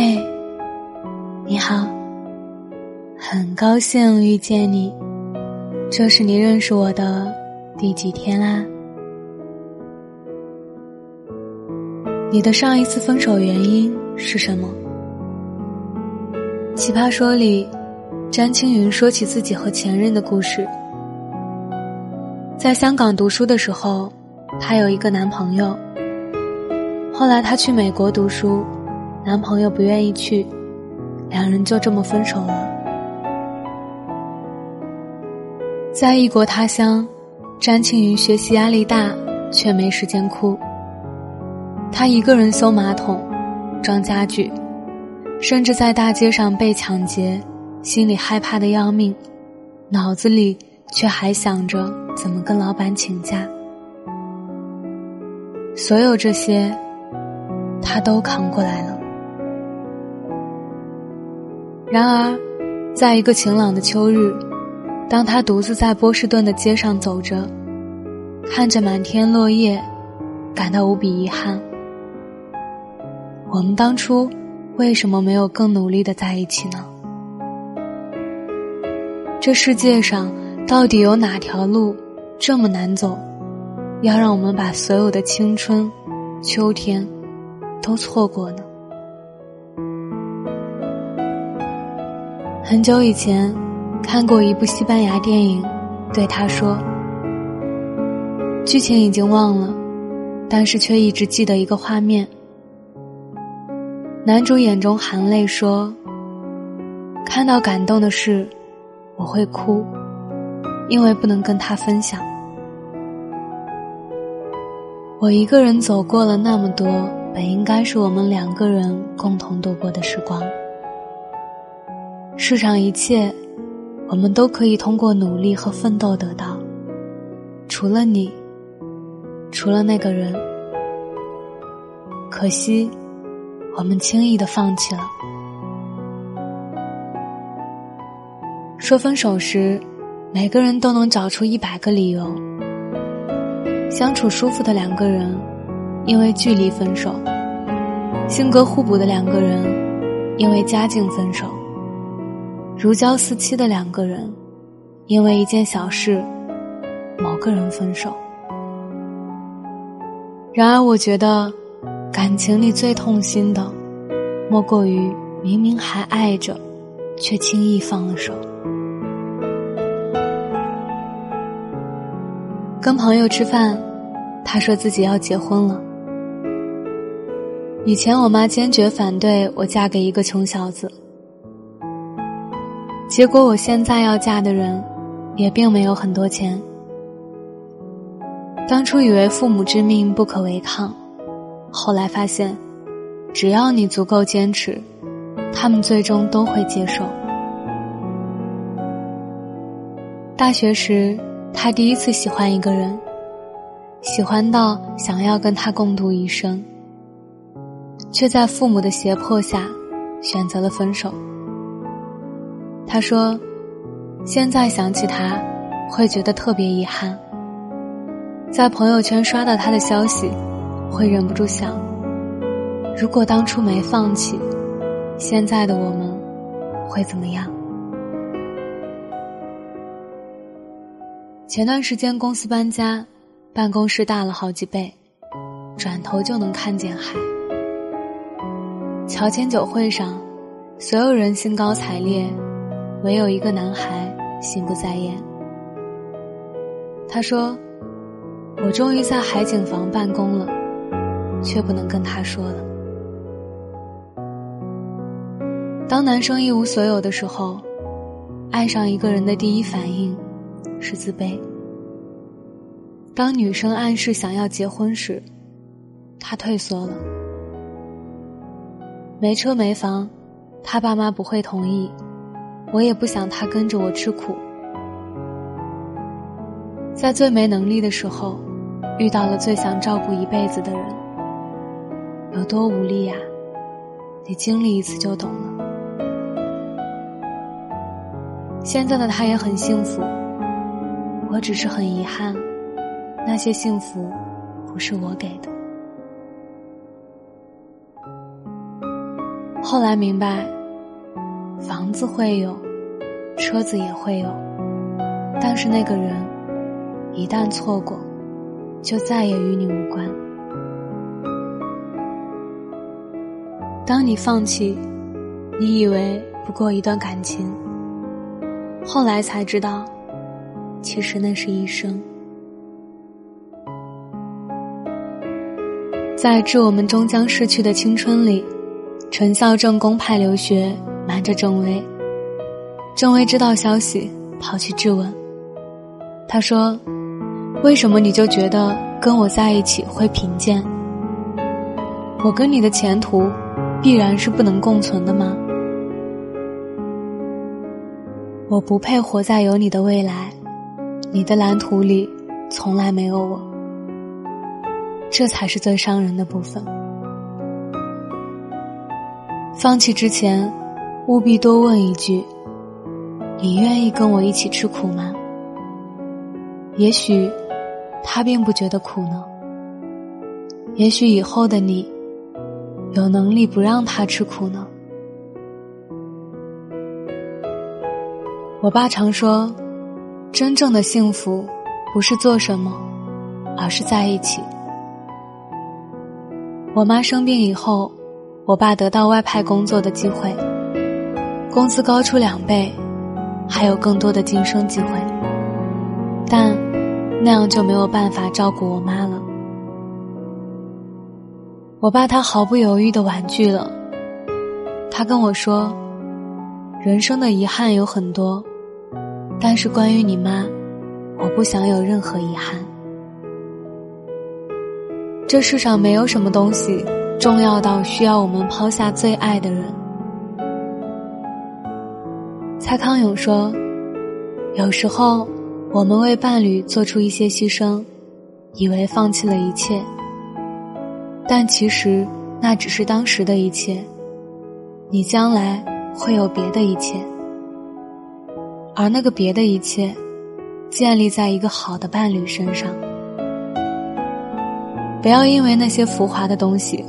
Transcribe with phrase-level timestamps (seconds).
[0.00, 0.16] 嘿，
[1.44, 1.84] 你好，
[3.18, 4.94] 很高兴遇见你。
[5.90, 7.34] 这是你认识我的
[7.76, 8.64] 第几天啦？
[12.30, 14.68] 你的上一次分手原因是什么？
[16.76, 17.66] 奇葩说里，
[18.30, 20.64] 詹青云说起自己和前任的故事。
[22.56, 24.12] 在香港读书的时候，
[24.60, 25.76] 她有一个男朋友。
[27.12, 28.64] 后来她去美国读书。
[29.28, 30.46] 男朋友不愿意去，
[31.28, 32.66] 两人就这么分手了。
[35.92, 37.06] 在异国他乡，
[37.60, 39.10] 詹青云学习压力大，
[39.52, 40.58] 却没时间哭。
[41.92, 43.22] 他一个人修马桶、
[43.82, 44.50] 装家具，
[45.42, 47.38] 甚至在大街上被抢劫，
[47.82, 49.14] 心里害怕的要命，
[49.90, 50.56] 脑子里
[50.90, 53.46] 却还想着怎么跟老板请假。
[55.76, 56.74] 所有这些，
[57.82, 58.97] 他都扛过来了。
[61.90, 62.38] 然而，
[62.94, 64.34] 在一个晴朗的秋日，
[65.08, 67.48] 当他独自在波士顿的街上走着，
[68.50, 69.82] 看着满天落叶，
[70.54, 71.58] 感到无比遗憾。
[73.50, 74.28] 我们当初
[74.76, 76.84] 为什么没有更努力的在一起呢？
[79.40, 80.30] 这世界上
[80.66, 81.96] 到底有哪条路
[82.38, 83.18] 这么难走，
[84.02, 85.90] 要让我们把所有的青春、
[86.42, 87.08] 秋天
[87.80, 88.58] 都错过呢？
[92.70, 93.50] 很久以前，
[94.02, 95.64] 看过一部西班牙电影，
[96.12, 96.76] 对他说
[98.62, 99.72] ：“剧情已经忘了，
[100.50, 102.28] 但是却一直记得一个画面。
[104.22, 105.90] 男主眼中含泪说
[107.24, 108.46] ：‘看到感动的事，
[109.16, 109.82] 我会哭，
[110.90, 112.20] 因为不能跟他分享。
[115.18, 116.86] 我一个人走过了那么多
[117.32, 120.42] 本应该是我们两个人共同度过的时光。’”
[122.40, 123.34] 世上一切，
[124.08, 126.56] 我们都可以通过努力和奋斗得到。
[127.68, 128.32] 除了你，
[129.50, 130.32] 除了那个人，
[132.30, 132.88] 可惜，
[133.76, 135.00] 我们轻易的放弃了。
[138.78, 139.78] 说分手时，
[140.32, 142.32] 每个人都能找出一百个理由。
[143.90, 145.36] 相处舒服的两个人，
[146.06, 147.10] 因为距离分手；
[148.28, 151.46] 性格互补的两个人，因为家境分手。
[152.80, 154.32] 如胶似漆的两个人，
[155.08, 156.22] 因为一件小事，
[157.18, 158.16] 某个人分手。
[160.54, 161.52] 然而，我觉得，
[162.12, 163.68] 感情里最痛心的，
[164.48, 165.12] 莫过于
[165.42, 166.56] 明明还爱着，
[167.16, 168.32] 却轻易放了手。
[172.80, 173.76] 跟朋友吃饭，
[174.44, 175.82] 他说自己要结婚了。
[177.84, 180.88] 以前我妈坚决反对我嫁给一个穷小子。
[183.18, 184.80] 结果，我现在要嫁的人，
[185.34, 186.56] 也并没有很多钱。
[188.68, 190.94] 当初以为父母之命不可违抗，
[191.68, 192.56] 后来发现，
[193.34, 194.80] 只要你足够坚持，
[195.52, 197.04] 他们最终都会接受。
[200.36, 201.18] 大学时，
[201.52, 202.96] 他第一次喜欢一个人，
[204.00, 206.62] 喜欢到想要跟他共度一生，
[208.12, 209.64] 却在父母的胁迫下，
[210.22, 211.12] 选择了分手。
[212.88, 213.38] 他说
[214.24, 215.38] ：“现在想起他，
[215.90, 217.16] 会觉得特别遗憾。
[218.50, 220.30] 在朋友圈刷到他的消息，
[220.90, 221.78] 会忍不住想：
[222.96, 224.40] 如果当初没放弃，
[225.18, 226.18] 现在的我们
[226.88, 227.46] 会怎么样？”
[231.46, 233.04] 前段时间公司搬家，
[233.52, 234.90] 办公室大了好几倍，
[235.76, 237.14] 转头就能看见海。
[239.06, 240.18] 乔迁酒会上，
[240.78, 242.26] 所有人兴高采烈。
[243.04, 245.14] 唯有一个男孩心不在焉。
[247.08, 247.56] 他说
[248.62, 250.46] ：“我终于在海景房办公了，
[251.42, 252.64] 却不能跟他说了。”
[255.88, 257.58] 当男生一无所有的时候，
[258.50, 260.14] 爱上一个人的第一反应
[260.80, 261.40] 是自卑。
[263.14, 265.22] 当女生暗示想要结婚时，
[266.20, 266.92] 他退缩了。
[269.18, 270.08] 没车没房，
[270.62, 271.90] 他爸妈不会同意。
[272.72, 274.36] 我也不想他跟着我吃苦，
[276.94, 278.38] 在最没能力的时候，
[278.98, 280.80] 遇到了最想照顾一辈子的人，
[282.32, 283.14] 有多无力呀？
[284.26, 285.48] 你经历一次就懂了。
[288.62, 290.02] 现在的他也很幸福，
[291.30, 292.36] 我只是很遗憾，
[293.26, 294.10] 那些幸福
[294.66, 295.48] 不是我给的。
[299.62, 300.46] 后来明白，
[301.88, 302.54] 房子会有，
[303.38, 304.28] 车子也会有，
[305.40, 306.22] 但是那个人
[307.14, 307.98] 一旦错过，
[308.82, 310.06] 就再也与你无关。
[313.86, 314.78] 当你放弃，
[315.58, 317.50] 你以为不过一段感情，
[318.84, 319.82] 后来才知道，
[320.82, 321.98] 其实那是一生。
[326.18, 328.44] 在致我们终将逝去的青春里，
[329.10, 330.70] 陈孝正公派留学，
[331.08, 331.82] 瞒着郑薇。
[332.94, 335.10] 郑薇知道消息，跑去质问。
[336.28, 336.78] 他说
[337.64, 340.62] ：“为什么你就觉得跟我在一起会贫贱？
[342.22, 343.26] 我跟你的前途。”
[343.80, 345.36] 必然是不能共存的吗？
[348.48, 350.32] 我不配活在有你的未来，
[351.12, 352.10] 你的蓝图里
[352.50, 353.40] 从来没有我，
[355.12, 356.60] 这才是最伤人的部分。
[359.54, 360.52] 放弃之前，
[361.08, 362.22] 务必多问一句：
[363.40, 365.10] 你愿意跟我一起吃苦吗？
[366.76, 367.30] 也许
[368.04, 369.24] 他并不觉得苦呢，
[370.74, 371.90] 也许以后的你。
[372.92, 374.66] 有能力不让他吃苦呢？
[378.60, 379.50] 我爸常说，
[380.30, 381.42] 真正的幸福
[381.94, 382.70] 不是做什么，
[383.56, 384.42] 而是在一起。
[386.74, 387.90] 我妈生病以后，
[388.44, 390.34] 我爸得到外派工作的机会，
[391.50, 392.72] 工资高出两倍，
[393.48, 394.88] 还有更多的晋升机会，
[396.28, 396.54] 但
[397.24, 399.20] 那样就没有办法照顾我妈了。
[401.80, 403.70] 我爸他毫不犹豫的婉拒了。
[404.90, 405.72] 他跟我说
[406.84, 408.44] ：“人生的遗憾有很多，
[409.40, 410.44] 但是关于你妈，
[411.18, 412.58] 我不想有任何遗憾。
[415.26, 416.84] 这世上没有什么东西
[417.18, 419.64] 重要到需要我们抛下最爱的人。”
[422.68, 423.50] 蔡康永说
[424.54, 425.26] ：“有时候，
[425.72, 427.82] 我们为伴侣做出一些牺牲，
[428.56, 429.82] 以为放弃了一切。”
[431.26, 432.06] 但其实，
[432.42, 433.82] 那只是当时的一切。
[434.90, 436.96] 你将来会有别的一切，
[438.76, 439.90] 而那个别的一切，
[440.68, 442.68] 建立在一个好的伴侣身上。
[445.00, 446.84] 不要因为那些浮华的东西，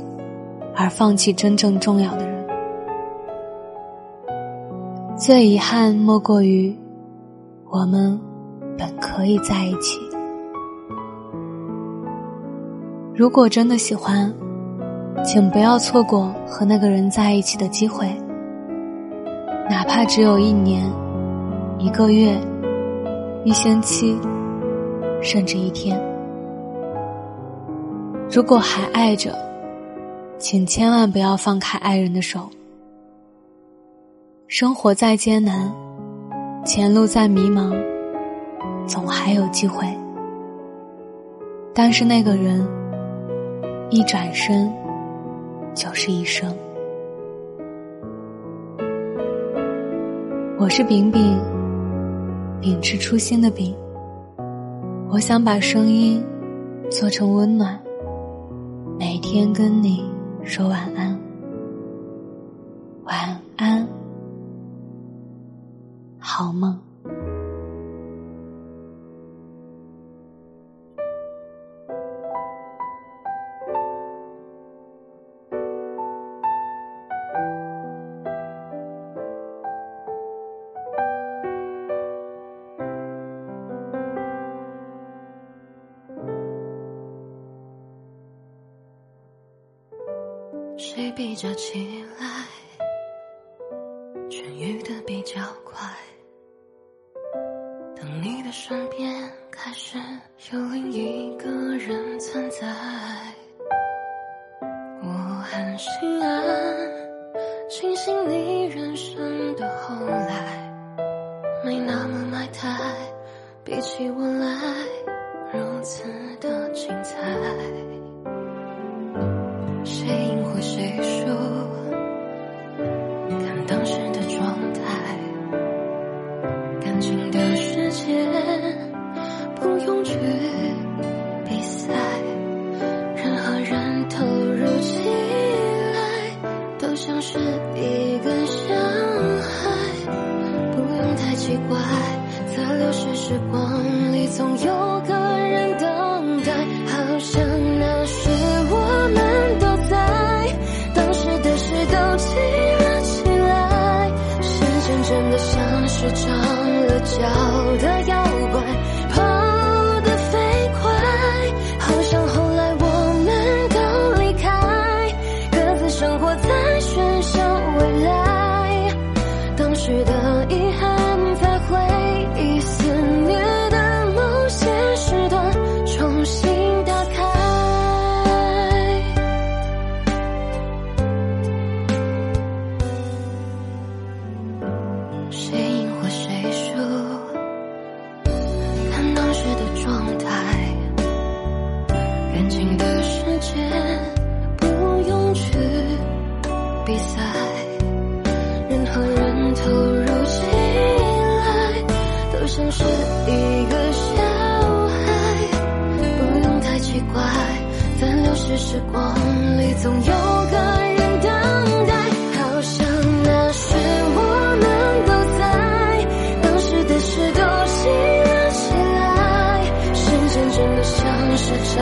[0.76, 2.29] 而放弃真正重要的人。
[5.20, 6.74] 最遗憾莫过于，
[7.70, 8.18] 我们
[8.78, 10.00] 本可以在一起。
[13.14, 14.32] 如果真的喜欢，
[15.22, 18.08] 请不要错过和那个人在一起的机会，
[19.68, 20.90] 哪怕只有一年、
[21.78, 22.34] 一个月、
[23.44, 24.18] 一星期，
[25.20, 26.02] 甚至一天。
[28.30, 29.36] 如果还爱着，
[30.38, 32.48] 请千万不要放开爱人的手。
[34.52, 35.72] 生活再艰难，
[36.64, 37.72] 前路再迷茫，
[38.84, 39.86] 总还有机会。
[41.72, 42.66] 但是那个人。
[43.90, 44.72] 一转身，
[45.74, 46.52] 就是一生。
[50.58, 51.38] 我是饼饼，
[52.60, 53.74] 秉持初心的饼。
[55.08, 56.24] 我想把声音
[56.88, 57.80] 做成温暖，
[58.96, 60.04] 每天跟你
[60.44, 61.19] 说晚安，
[91.12, 92.26] 比较起来
[94.28, 95.88] 痊愈的比较快？
[97.96, 99.98] 当你的身边开始
[100.52, 102.66] 有另一个人存在，
[105.02, 105.08] 我
[105.50, 106.42] 很心安，
[107.68, 110.72] 庆幸你人生的后来
[111.64, 112.68] 没那么埋汰，
[113.64, 114.46] 比起我来
[115.52, 116.04] 如此
[116.40, 117.99] 的精彩。
[169.90, 171.76] 值得遗憾在回
[172.40, 172.84] 忆肆
[173.26, 173.34] 虐
[173.70, 175.52] 的某些时段
[175.84, 176.48] 重新
[176.84, 177.24] 打开
[185.28, 186.72] 谁赢或谁输
[188.92, 190.28] 看当时的状态
[192.32, 193.56] 感情的世界
[194.56, 194.66] 不
[195.08, 195.58] 用去
[196.86, 197.49] 比赛
[208.50, 209.14] 是时光
[209.58, 210.56] 里总有个
[210.98, 211.30] 人等
[211.86, 211.94] 待，
[212.36, 212.84] 好像
[213.22, 213.76] 那时
[214.16, 214.18] 我
[214.60, 214.66] 们
[215.06, 215.40] 都在，
[216.42, 217.40] 当时的事都
[217.70, 217.88] 记
[218.26, 218.98] 了起来，
[219.94, 220.98] 时间真的像
[221.36, 221.78] 是长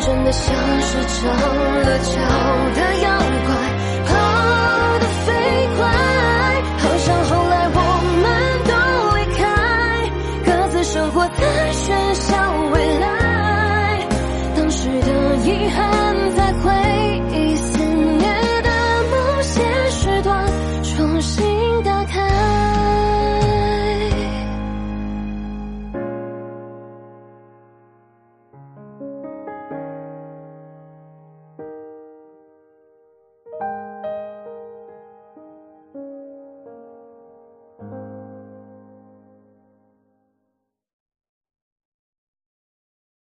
[0.00, 1.30] 真的像是长
[1.82, 2.10] 了脚
[2.74, 3.06] 的妖
[3.46, 3.50] 怪，
[4.06, 4.10] 跑
[4.98, 5.30] 得飞
[5.76, 5.80] 快，
[6.78, 7.76] 好像后来我
[8.22, 8.24] 们
[8.66, 8.72] 都
[9.16, 9.40] 离开，
[10.44, 12.30] 各自生活在喧嚣
[12.72, 13.04] 未来，
[14.56, 15.80] 当时的遗憾
[16.36, 16.72] 在回
[17.32, 18.26] 忆肆虐
[18.62, 18.70] 的
[19.10, 20.46] 某些时段
[20.82, 21.71] 重新。